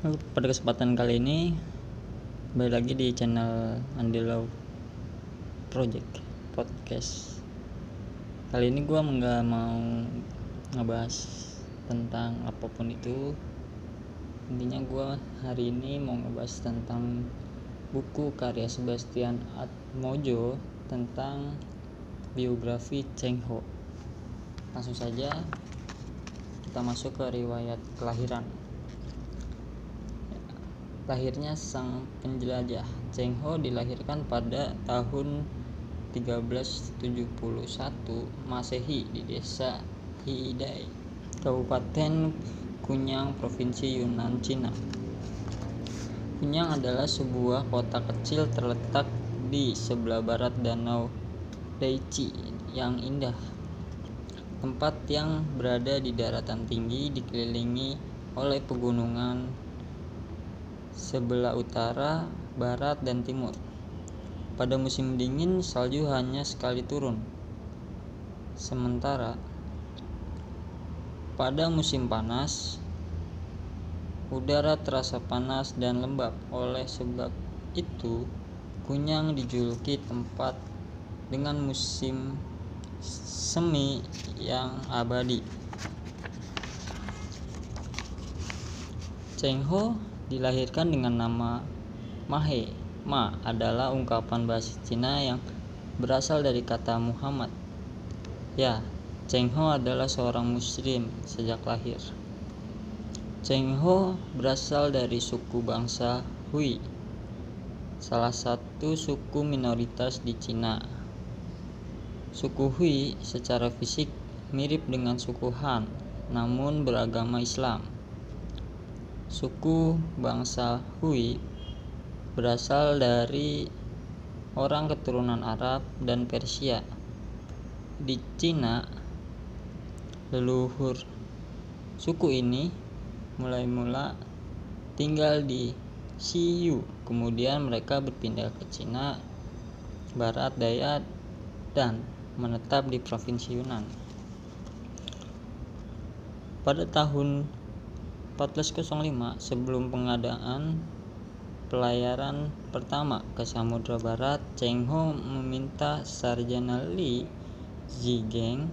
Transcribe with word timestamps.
pada 0.00 0.48
kesempatan 0.48 0.96
kali 0.96 1.20
ini 1.20 1.52
balik 2.56 2.72
lagi 2.72 2.92
di 2.96 3.12
channel 3.12 3.76
Andilo 4.00 4.48
Project 5.68 6.24
Podcast. 6.56 7.36
Kali 8.48 8.72
ini 8.72 8.88
gue 8.88 8.96
nggak 8.96 9.44
mau 9.44 9.76
ngebahas 10.72 11.12
tentang 11.84 12.32
apa 12.48 12.64
pun 12.72 12.88
itu. 12.88 13.36
Intinya 14.48 14.80
gue 14.88 15.08
hari 15.44 15.68
ini 15.68 16.00
mau 16.00 16.16
ngebahas 16.16 16.64
tentang 16.64 17.28
buku 17.92 18.32
karya 18.40 18.72
Sebastian 18.72 19.44
Atmojo 19.60 20.56
tentang 20.88 21.60
biografi 22.32 23.04
Cheng 23.20 23.44
Ho. 23.52 23.60
Langsung 24.72 24.96
saja 24.96 25.28
kita 26.64 26.80
masuk 26.80 27.20
ke 27.20 27.36
riwayat 27.36 27.76
kelahiran 28.00 28.59
lahirnya 31.10 31.58
sang 31.58 32.06
penjelajah 32.22 32.86
Cheng 33.10 33.34
Ho 33.42 33.58
dilahirkan 33.58 34.22
pada 34.30 34.78
tahun 34.86 35.42
1371 36.14 37.02
Masehi 38.46 39.10
di 39.10 39.26
desa 39.26 39.82
Hidai, 40.22 40.86
Kabupaten 41.42 42.30
Kunyang, 42.86 43.34
Provinsi 43.42 43.98
Yunnan, 43.98 44.38
Cina. 44.38 44.70
Kunyang 46.38 46.78
adalah 46.78 47.10
sebuah 47.10 47.66
kota 47.74 48.06
kecil 48.06 48.46
terletak 48.46 49.10
di 49.50 49.74
sebelah 49.74 50.22
barat 50.22 50.54
Danau 50.62 51.10
Daichi 51.82 52.30
yang 52.70 53.02
indah. 53.02 53.34
Tempat 54.62 55.10
yang 55.10 55.42
berada 55.58 55.98
di 55.98 56.14
daratan 56.14 56.70
tinggi 56.70 57.10
dikelilingi 57.10 57.98
oleh 58.38 58.62
pegunungan 58.62 59.69
sebelah 60.94 61.54
utara, 61.54 62.26
barat, 62.58 62.98
dan 63.02 63.22
timur. 63.22 63.54
Pada 64.54 64.76
musim 64.76 65.16
dingin, 65.16 65.64
salju 65.64 66.10
hanya 66.10 66.44
sekali 66.44 66.84
turun. 66.84 67.22
Sementara 68.58 69.40
pada 71.40 71.72
musim 71.72 72.04
panas, 72.04 72.76
udara 74.28 74.76
terasa 74.76 75.16
panas 75.16 75.72
dan 75.80 76.04
lembab. 76.04 76.36
Oleh 76.52 76.84
sebab 76.84 77.32
itu, 77.72 78.28
Kunyang 78.90 79.38
dijuluki 79.38 80.02
tempat 80.02 80.58
dengan 81.30 81.62
musim 81.62 82.34
semi 83.00 84.02
yang 84.34 84.82
abadi. 84.90 85.38
Cheng 89.38 89.62
Ho 89.70 89.94
dilahirkan 90.30 90.94
dengan 90.94 91.18
nama 91.18 91.60
Mahe. 92.30 92.70
Ma 93.02 93.34
adalah 93.42 93.90
ungkapan 93.90 94.46
bahasa 94.46 94.78
Cina 94.86 95.18
yang 95.18 95.42
berasal 95.98 96.46
dari 96.46 96.62
kata 96.62 97.02
Muhammad. 97.02 97.50
Ya, 98.54 98.78
Cheng 99.26 99.50
Ho 99.58 99.74
adalah 99.74 100.06
seorang 100.06 100.46
muslim 100.46 101.10
sejak 101.26 101.58
lahir. 101.66 101.98
Cheng 103.42 103.82
Ho 103.82 104.14
berasal 104.38 104.94
dari 104.94 105.18
suku 105.18 105.64
bangsa 105.64 106.22
Hui, 106.54 106.78
salah 107.98 108.34
satu 108.34 108.94
suku 108.94 109.42
minoritas 109.42 110.22
di 110.22 110.36
Cina. 110.38 110.78
Suku 112.30 112.70
Hui 112.70 113.18
secara 113.24 113.72
fisik 113.74 114.06
mirip 114.54 114.86
dengan 114.86 115.18
suku 115.18 115.50
Han, 115.62 115.90
namun 116.30 116.86
beragama 116.86 117.42
Islam. 117.42 117.99
Suku 119.30 119.94
bangsa 120.18 120.82
Hui 120.98 121.38
berasal 122.34 122.98
dari 122.98 123.62
orang 124.58 124.90
keturunan 124.90 125.46
Arab 125.46 125.86
dan 126.02 126.26
Persia. 126.26 126.82
Di 128.02 128.18
Cina, 128.34 128.82
leluhur 130.34 130.98
suku 131.94 132.42
ini 132.42 132.74
mulai 133.38 133.70
mula 133.70 134.18
tinggal 134.98 135.46
di 135.46 135.70
Xiyu, 136.18 136.82
kemudian 137.06 137.70
mereka 137.70 138.02
berpindah 138.02 138.50
ke 138.50 138.66
Cina 138.66 139.14
Barat 140.18 140.58
Daya 140.58 141.06
dan 141.78 142.02
menetap 142.34 142.90
di 142.90 142.98
provinsi 142.98 143.62
Yunnan. 143.62 143.86
Pada 146.66 146.82
tahun 146.82 147.59
1405 148.40 149.36
sebelum 149.36 149.92
pengadaan 149.92 150.80
pelayaran 151.68 152.48
pertama 152.72 153.20
ke 153.36 153.44
Samudra 153.44 154.00
Barat, 154.00 154.40
Cheng 154.56 154.88
Ho 154.88 155.12
meminta 155.12 156.00
Sarjana 156.08 156.88
Li 156.88 157.28
Zigeng 157.92 158.64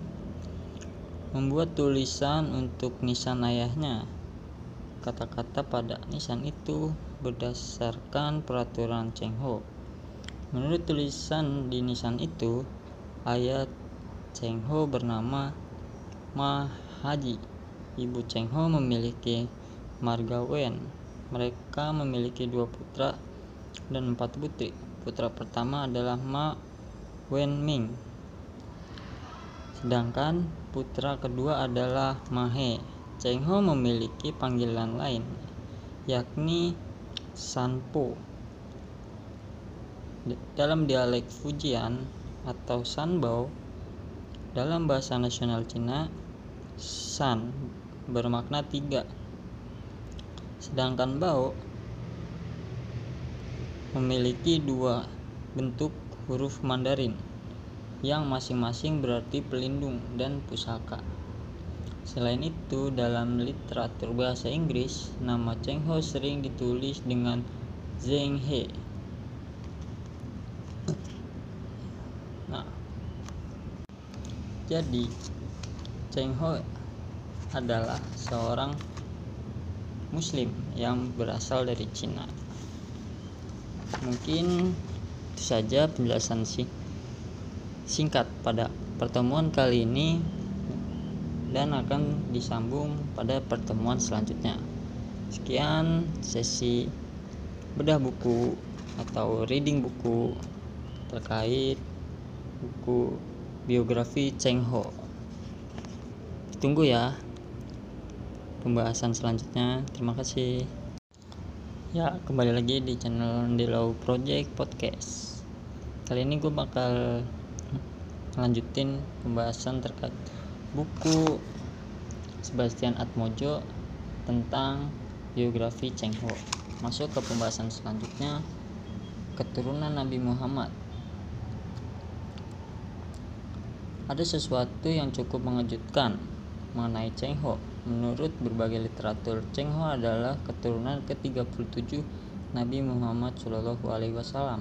membuat 1.36 1.76
tulisan 1.76 2.48
untuk 2.56 2.96
nisan 3.04 3.44
ayahnya. 3.44 4.08
Kata-kata 5.04 5.68
pada 5.68 6.00
nisan 6.08 6.48
itu 6.48 6.96
berdasarkan 7.20 8.48
peraturan 8.48 9.12
Cheng 9.12 9.36
Ho. 9.44 9.60
Menurut 10.56 10.88
tulisan 10.88 11.68
di 11.68 11.84
nisan 11.84 12.24
itu, 12.24 12.64
ayah 13.28 13.68
Cheng 14.32 14.64
Ho 14.72 14.88
bernama 14.88 15.52
Ma 16.32 16.72
Haji 17.04 17.58
Ibu 17.98 18.30
Cheng 18.30 18.46
Ho 18.54 18.70
memiliki 18.70 19.50
marga 20.00 20.46
Wen. 20.46 20.78
Mereka 21.34 21.92
memiliki 21.92 22.48
dua 22.48 22.70
putra 22.70 23.18
dan 23.90 24.16
empat 24.16 24.38
putri. 24.38 24.72
Putra 25.04 25.28
pertama 25.32 25.88
adalah 25.88 26.16
Ma 26.20 26.56
Wen 27.28 27.64
Ming. 27.64 27.92
Sedangkan 29.78 30.48
putra 30.74 31.18
kedua 31.18 31.66
adalah 31.68 32.18
Ma 32.30 32.48
He. 32.52 32.80
Cheng 33.18 33.42
Ho 33.50 33.66
memiliki 33.66 34.30
panggilan 34.30 34.94
lain, 34.94 35.26
yakni 36.06 36.78
Sanpo. 37.34 38.14
Dalam 40.54 40.86
dialek 40.86 41.26
Fujian 41.26 42.06
atau 42.46 42.86
Sanbao, 42.86 43.50
dalam 44.54 44.86
bahasa 44.86 45.18
nasional 45.18 45.66
Cina, 45.66 46.14
San 46.78 47.50
bermakna 48.06 48.62
tiga. 48.62 49.17
Sedangkan 50.68 51.16
bau 51.16 51.56
memiliki 53.96 54.60
dua 54.60 55.08
bentuk 55.56 55.96
huruf 56.28 56.60
Mandarin 56.60 57.16
yang 58.04 58.28
masing-masing 58.28 59.00
berarti 59.00 59.40
pelindung 59.40 60.04
dan 60.20 60.44
pusaka. 60.44 61.00
Selain 62.04 62.44
itu, 62.44 62.92
dalam 62.92 63.40
literatur 63.40 64.12
bahasa 64.12 64.52
Inggris, 64.52 65.16
nama 65.24 65.56
Cheng 65.64 65.88
Ho 65.88 66.04
sering 66.04 66.44
ditulis 66.44 67.00
dengan 67.08 67.48
Zheng 68.04 68.36
He. 68.36 68.68
Nah, 72.52 72.68
jadi 74.68 75.04
Cheng 76.12 76.36
Ho 76.44 76.60
adalah 77.56 78.00
seorang 78.20 78.76
muslim 80.12 80.52
yang 80.80 81.12
berasal 81.16 81.68
dari 81.68 81.88
Cina. 81.92 82.24
Mungkin 84.04 84.72
itu 85.38 85.42
saja 85.44 85.86
penjelasan 85.86 86.44
sih 86.48 86.66
singkat 87.88 88.26
pada 88.44 88.74
pertemuan 88.98 89.54
kali 89.54 89.86
ini 89.86 90.20
dan 91.54 91.72
akan 91.72 92.34
disambung 92.36 92.98
pada 93.16 93.40
pertemuan 93.40 94.02
selanjutnya. 94.02 94.60
Sekian 95.32 96.08
sesi 96.20 96.90
bedah 97.78 98.02
buku 98.02 98.58
atau 98.98 99.46
reading 99.46 99.86
buku 99.86 100.34
terkait 101.14 101.78
buku 102.60 103.16
biografi 103.70 104.34
Cheng 104.36 104.66
Ho. 104.68 104.90
Tunggu 106.58 106.90
ya 106.90 107.14
pembahasan 108.62 109.14
selanjutnya. 109.14 109.86
Terima 109.94 110.18
kasih. 110.18 110.66
Ya 111.94 112.18
kembali 112.26 112.52
lagi 112.54 112.82
di 112.84 112.98
channel 112.98 113.54
Delo 113.58 113.94
Project 114.02 114.54
Podcast. 114.58 115.42
Kali 116.10 116.26
ini 116.26 116.42
gue 116.42 116.52
bakal 116.52 117.24
lanjutin 118.38 119.02
pembahasan 119.26 119.82
terkait 119.82 120.14
buku 120.74 121.42
Sebastian 122.46 122.96
Atmojo 123.02 123.66
tentang 124.30 124.90
biografi 125.34 125.90
Cheng 125.94 126.14
Ho. 126.26 126.34
Masuk 126.86 127.10
ke 127.14 127.20
pembahasan 127.24 127.74
selanjutnya 127.74 128.42
keturunan 129.38 129.90
Nabi 129.90 130.22
Muhammad. 130.22 130.70
Ada 134.08 134.24
sesuatu 134.24 134.88
yang 134.88 135.12
cukup 135.12 135.44
mengejutkan 135.44 136.16
mengenai 136.72 137.12
Cheng 137.18 137.36
Ho 137.44 137.77
menurut 137.88 138.36
berbagai 138.44 138.92
literatur, 138.92 139.48
Cheng 139.56 139.72
Ho 139.72 139.88
adalah 139.88 140.36
keturunan 140.44 141.00
ke-37 141.08 142.04
Nabi 142.52 142.84
Muhammad 142.84 143.40
SAW. 143.40 144.60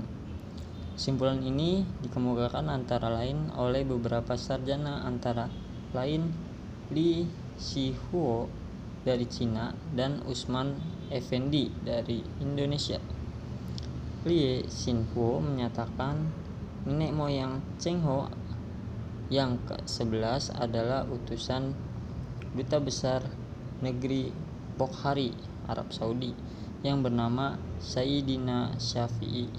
Simpulan 0.97 1.43
ini 1.45 1.85
dikemukakan 2.07 2.71
antara 2.73 3.13
lain 3.13 3.53
oleh 3.59 3.85
beberapa 3.85 4.39
sarjana 4.39 5.05
antara 5.05 5.51
lain 5.93 6.33
Li 6.95 7.27
Shihuo 7.59 8.49
dari 9.05 9.27
Cina 9.29 9.77
dan 9.93 10.25
Usman 10.25 10.79
Effendi 11.11 11.69
dari 11.85 12.23
Indonesia. 12.43 12.99
Li 14.27 14.67
Xinhuo 14.67 15.39
menyatakan 15.39 16.27
nenek 16.83 17.15
moyang 17.15 17.63
Cheng 17.79 18.03
Ho 18.03 18.27
yang 19.31 19.59
ke-11 19.67 20.55
adalah 20.59 21.07
utusan 21.07 21.75
duta 22.57 22.81
besar 22.81 23.21
negeri 23.85 24.33
Bokhari, 24.81 25.37
Arab 25.69 25.93
Saudi 25.93 26.33
yang 26.81 27.05
bernama 27.05 27.61
Sayyidina 27.77 28.81
Syafi'i. 28.81 29.53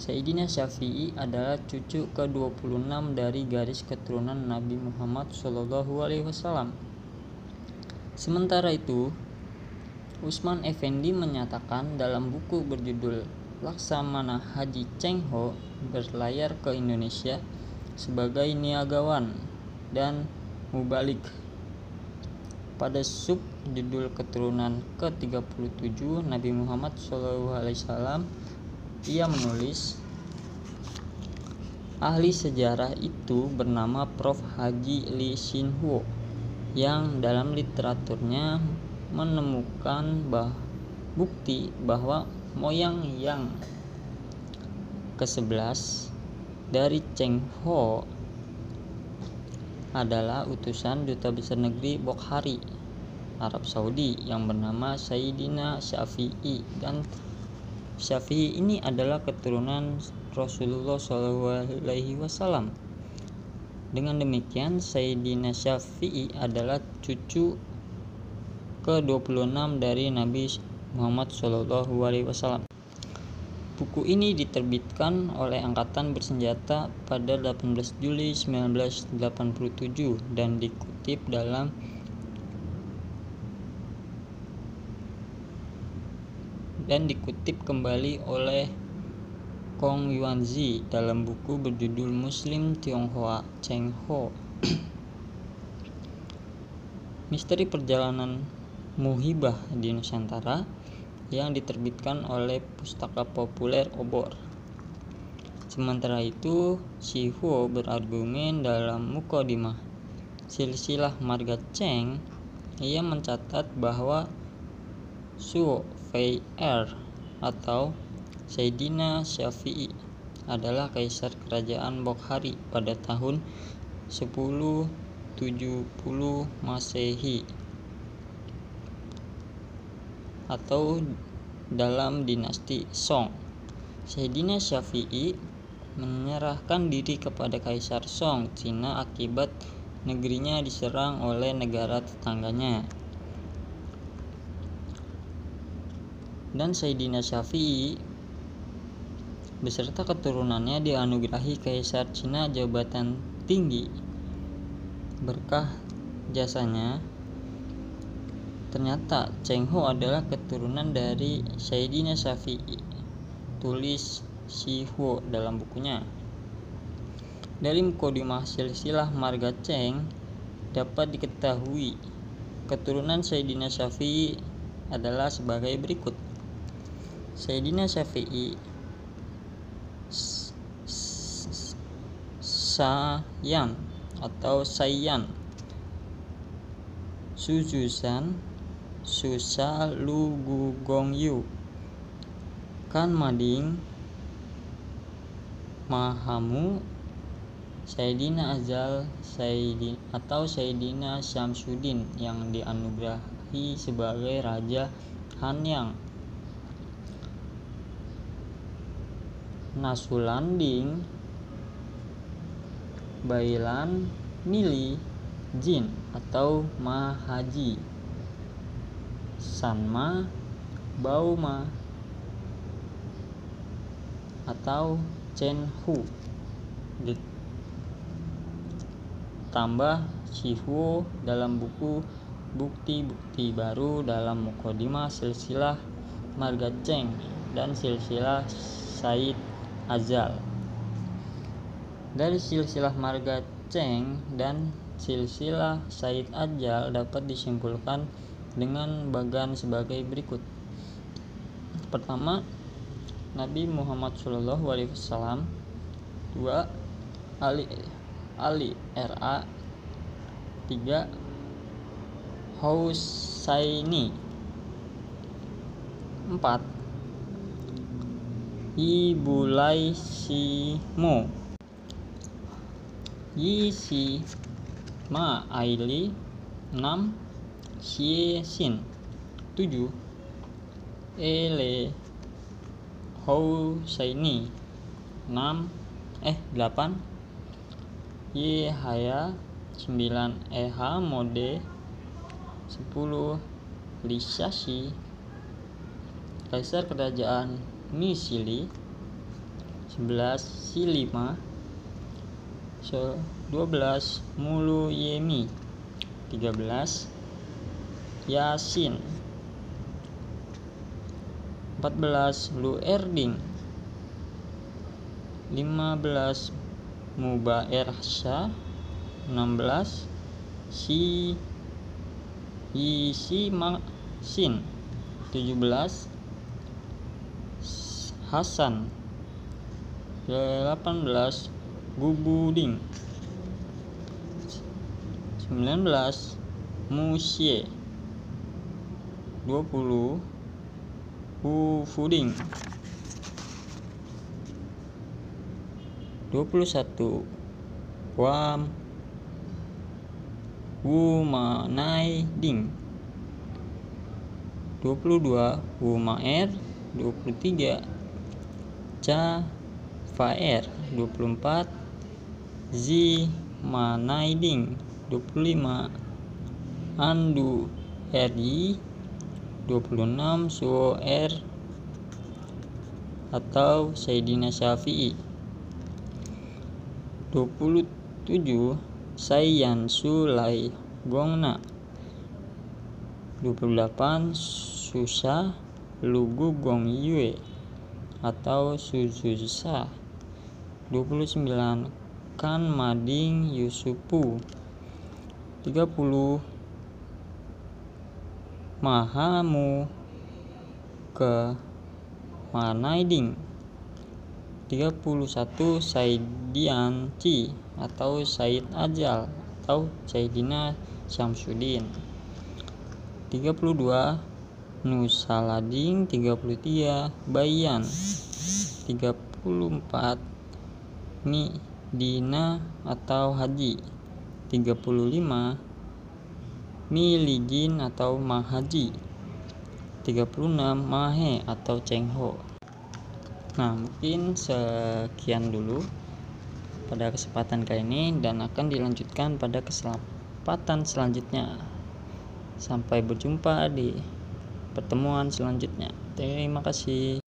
Sayyidina 0.00 0.48
Syafi'i 0.48 1.12
adalah 1.20 1.60
cucu 1.68 2.08
ke-26 2.16 3.12
dari 3.12 3.44
garis 3.44 3.84
keturunan 3.84 4.36
Nabi 4.36 4.80
Muhammad 4.80 5.30
SAW. 5.36 6.72
Sementara 8.16 8.72
itu, 8.72 9.12
Usman 10.24 10.64
Effendi 10.64 11.12
menyatakan 11.12 12.00
dalam 12.00 12.32
buku 12.32 12.64
berjudul 12.64 13.28
Laksamana 13.60 14.40
Haji 14.40 14.88
Cheng 14.96 15.28
Ho 15.28 15.52
berlayar 15.92 16.56
ke 16.64 16.72
Indonesia 16.72 17.36
sebagai 17.94 18.48
niagawan 18.56 19.36
dan 19.92 20.26
mubalik. 20.72 21.43
Pada 22.74 23.06
sub 23.06 23.38
judul 23.70 24.10
keturunan 24.10 24.82
ke-37 24.98 26.26
Nabi 26.26 26.50
Muhammad 26.50 26.98
SAW, 26.98 28.26
ia 29.06 29.30
menulis, 29.30 30.02
Ahli 32.04 32.34
sejarah 32.34 32.92
itu 33.00 33.48
bernama 33.48 34.04
Prof. 34.04 34.42
Haji 34.58 35.08
Li 35.14 35.38
Xinhuo 35.38 36.04
yang 36.74 37.22
dalam 37.22 37.54
literaturnya 37.54 38.58
menemukan 39.14 40.26
bah 40.26 40.50
bukti 41.14 41.70
bahwa 41.86 42.26
moyang 42.58 43.06
yang 43.22 43.48
ke-11 45.14 46.10
dari 46.74 46.98
Cheng 47.14 47.38
Ho 47.62 48.02
adalah 49.94 50.42
utusan 50.50 51.06
duta 51.06 51.30
besar 51.30 51.54
negeri 51.54 52.02
Bokhari, 52.02 52.58
Arab 53.38 53.62
Saudi 53.62 54.18
yang 54.26 54.50
bernama 54.50 54.98
Sayyidina 54.98 55.78
Syafi'i 55.78 56.66
dan 56.82 57.06
Syafi'i 57.94 58.58
ini 58.58 58.82
adalah 58.82 59.22
keturunan 59.22 60.02
Rasulullah 60.34 60.98
SAW. 60.98 62.66
Dengan 63.94 64.18
demikian, 64.18 64.82
Sayyidina 64.82 65.54
Syafi'i 65.54 66.34
adalah 66.42 66.82
cucu 66.98 67.54
ke-26 68.82 69.78
dari 69.78 70.10
Nabi 70.10 70.50
Muhammad 70.98 71.30
SAW. 71.30 72.73
Buku 73.74 74.06
ini 74.06 74.38
diterbitkan 74.38 75.34
oleh 75.34 75.58
Angkatan 75.58 76.14
Bersenjata 76.14 76.94
pada 77.10 77.34
18 77.34 77.74
Juli 77.98 78.30
1987 78.30 79.18
dan 80.30 80.62
dikutip 80.62 81.18
dalam 81.26 81.74
dan 86.86 87.10
dikutip 87.10 87.66
kembali 87.66 88.22
oleh 88.22 88.70
Kong 89.82 90.14
Yuanzi 90.14 90.86
dalam 90.86 91.26
buku 91.26 91.58
berjudul 91.58 92.14
Muslim 92.14 92.78
Tionghoa 92.78 93.42
Cheng 93.58 93.90
Ho. 94.06 94.30
Misteri 97.34 97.66
Perjalanan 97.66 98.38
Muhibah 99.02 99.58
di 99.74 99.90
Nusantara 99.90 100.62
yang 101.34 101.50
diterbitkan 101.50 102.22
oleh 102.30 102.62
Pustaka 102.78 103.26
Populer 103.26 103.90
Obor. 103.98 104.30
Sementara 105.66 106.22
itu, 106.22 106.78
Huo 107.42 107.66
berargumen 107.66 108.62
dalam 108.62 109.10
Mukodimah 109.10 109.94
silsilah 110.44 111.18
Marga 111.18 111.58
Cheng, 111.74 112.22
ia 112.78 113.02
mencatat 113.02 113.74
bahwa 113.74 114.30
Suo 115.34 115.82
Fei 116.14 116.38
Er 116.54 116.94
atau 117.42 117.90
Sayyidina 118.46 119.26
Syafi'i 119.26 119.90
adalah 120.46 120.94
kaisar 120.94 121.34
kerajaan 121.48 122.06
Bokhari 122.06 122.54
pada 122.70 122.94
tahun 122.94 123.42
1070 124.12 124.86
Masehi 126.62 127.63
atau 130.50 131.00
dalam 131.72 132.28
dinasti 132.28 132.84
Song. 132.92 133.32
Sayyidina 134.04 134.60
Syafi'i 134.60 135.32
menyerahkan 135.96 136.90
diri 136.90 137.16
kepada 137.16 137.56
Kaisar 137.62 138.04
Song 138.04 138.52
Cina 138.58 139.00
akibat 139.00 139.48
negerinya 140.04 140.60
diserang 140.60 141.24
oleh 141.24 141.56
negara 141.56 142.04
tetangganya. 142.04 142.84
Dan 146.54 146.76
Sayyidina 146.76 147.24
Syafi'i 147.24 147.96
beserta 149.64 150.04
keturunannya 150.04 150.84
dianugerahi 150.84 151.56
Kaisar 151.58 152.12
Cina 152.12 152.52
jabatan 152.52 153.16
tinggi. 153.48 153.88
Berkah 155.24 155.72
jasanya, 156.36 157.00
Ternyata 158.74 159.30
Cheng 159.46 159.70
Ho 159.70 159.86
adalah 159.86 160.26
keturunan 160.26 160.90
dari 160.90 161.46
Sayyidina 161.46 162.18
Syafi'i. 162.18 162.74
Tulis 163.62 164.26
Si 164.50 164.82
Huo 164.82 165.22
dalam 165.30 165.62
bukunya. 165.62 166.02
Dari 167.62 167.86
Mukodimah 167.86 168.42
silsilah 168.42 169.14
Marga 169.14 169.54
Cheng 169.62 170.02
dapat 170.74 171.14
diketahui 171.14 171.94
keturunan 172.66 173.22
Sayyidina 173.22 173.70
Syafi'i 173.70 174.42
adalah 174.90 175.30
sebagai 175.30 175.78
berikut. 175.78 176.18
Sayyidina 177.38 177.86
Syafi'i 177.86 178.58
Sayan 182.42 183.78
atau 184.18 184.66
Sayan 184.66 185.30
Sujusan 187.38 188.53
Susa 189.04 189.92
Lugugongyu 189.92 191.44
Kan 192.88 193.12
Mading 193.12 193.76
Mahamu 195.92 196.80
Sayyidina 197.84 198.56
Azal 198.56 199.04
Sayyidin 199.20 200.00
atau 200.08 200.48
Sayyidina 200.48 201.20
Syamsuddin 201.20 202.08
yang 202.16 202.48
dianugerahi 202.48 203.76
sebagai 203.76 204.40
Raja 204.40 204.88
Hanyang 205.36 205.92
Nasulanding 209.76 211.04
Bailan 213.28 214.08
Mili 214.48 214.96
Jin 215.60 215.92
atau 216.16 216.64
Mahaji 216.80 217.93
Sanma 219.44 220.24
Bauma 220.96 221.68
atau 224.48 224.96
Chen 225.36 225.68
Hu. 225.84 226.00
Ditambah 229.52 229.96
Shihuo 230.32 231.04
dalam 231.28 231.60
buku 231.60 232.00
bukti-bukti 232.56 233.52
baru 233.52 234.00
dalam 234.00 234.48
Mukodima 234.48 235.12
silsilah 235.12 235.76
Marga 236.40 236.72
Cheng 236.80 237.12
dan 237.52 237.76
silsilah 237.76 238.48
Said 238.48 239.36
Azal 239.92 240.40
dari 242.14 242.38
silsilah 242.38 242.94
Marga 242.94 243.42
Cheng 243.74 244.22
dan 244.38 244.70
silsilah 245.02 245.82
Said 245.90 246.30
Azal 246.30 246.94
dapat 246.94 247.26
disimpulkan 247.26 248.06
dengan 248.54 249.10
bagan 249.10 249.58
sebagai 249.58 249.98
berikut. 250.06 250.38
Pertama, 251.90 252.42
Nabi 253.34 253.66
Muhammad 253.66 254.14
Shallallahu 254.18 254.64
Alaihi 254.70 254.90
Wasallam. 254.90 255.46
Dua, 256.34 256.66
Ali 257.42 257.66
Ali 258.38 258.74
RA. 258.94 259.46
Tiga, 260.66 261.06
Hausaini. 262.62 264.10
Empat, 266.24 266.64
Ibulai 268.74 269.94
Laisimo. 269.94 271.30
Yisi 273.38 274.18
Ma 275.10 275.46
Aili 275.46 276.10
enam 276.74 277.14
Hyesin 277.84 278.80
7 279.56 279.92
Ele 281.20 281.92
Housaini 283.28 284.48
6 285.28 285.68
eh 286.24 286.36
8 286.56 286.96
Yehaya 288.32 289.36
9 289.76 290.32
Eha 290.48 290.90
Mode. 291.00 291.60
10 292.72 293.38
Lisashi 294.08 294.90
Kaisar 296.50 296.88
Kerajaan 296.88 297.60
Misili 297.92 298.66
11 299.94 300.40
Silima 300.40 301.36
12 302.82 304.24
tiga 306.32 306.50
13 306.50 307.13
Yasin. 308.24 308.96
Empat 311.76 311.94
belas 312.00 312.48
Lu 312.56 312.80
Erding. 312.80 313.36
Lima 315.52 315.94
belas 316.00 316.48
Mubaersha 317.20 318.48
enam 319.28 319.60
belas 319.60 320.08
Si 320.72 321.36
Yisi 322.72 323.52
Masin 323.52 324.64
tujuh 325.30 325.54
belas 325.60 326.08
Hasan. 328.32 328.88
18 330.24 331.52
Gubuding 332.00 332.80
19 335.52 336.88
Musye 336.88 337.68
20 339.44 340.20
Hufuding 341.44 342.32
21 346.32 347.28
Wam. 348.16 348.72
Wumanai 350.84 352.24
Ding. 352.40 352.72
22 354.80 355.60
Wumaer 355.80 356.48
23 356.96 357.84
Ca 359.04 359.44
Faer 360.16 360.64
24 360.96 361.68
Zi 362.72 363.28
Manaiding 363.60 364.76
25 365.08 365.88
Andu 366.96 367.68
RI 368.12 368.80
26 369.64 370.52
Suo 370.52 371.00
R 371.00 371.32
atau 373.32 373.96
Sayyidina 373.96 374.52
Syafi'i. 374.52 375.16
27 377.32 378.28
Sayyan 379.16 379.88
Sulai 379.88 380.68
Gongna. 381.08 381.64
28 383.40 384.36
Susah 384.36 385.56
Lugu 386.04 386.52
Gong 386.60 386.84
Yue 386.84 387.40
atau 388.20 388.76
Suzusa 388.76 389.88
29 390.92 391.48
Kan 392.36 392.62
Mading 392.68 393.48
Yusupu. 393.48 394.36
30 395.64 396.53
Mahamu. 398.84 399.88
Ke 401.16 401.56
Manaiding 402.52 403.32
31 404.68 405.80
Saidian 405.80 407.08
Ci 407.16 407.48
atau 407.80 408.20
Said 408.28 408.68
Ajal 408.76 409.32
atau 409.64 409.88
Saidina 410.04 410.76
Syamsuddin. 411.08 411.88
32 413.32 414.20
Nusaladin. 414.84 416.04
33 416.04 417.08
Bayan. 417.24 417.80
34 418.84 420.20
Dina 421.88 422.60
atau 422.84 423.32
Haji. 423.32 423.80
35 424.52 425.63
Milijin 426.94 427.82
atau 427.82 428.14
Mahaji 428.22 428.94
36 430.06 430.46
Mahe 430.78 431.42
atau 431.42 431.82
Cengho 431.82 432.38
Nah 433.58 433.74
mungkin 433.74 434.38
sekian 434.38 435.50
dulu 435.50 435.82
pada 436.86 437.10
kesempatan 437.10 437.66
kali 437.66 437.82
ini 437.82 438.14
dan 438.22 438.38
akan 438.46 438.70
dilanjutkan 438.70 439.42
pada 439.42 439.58
kesempatan 439.58 440.86
selanjutnya 440.86 441.58
sampai 442.62 443.02
berjumpa 443.02 443.66
di 443.74 443.98
pertemuan 444.74 445.34
selanjutnya. 445.34 445.90
Terima 446.14 446.62
kasih. 446.62 447.23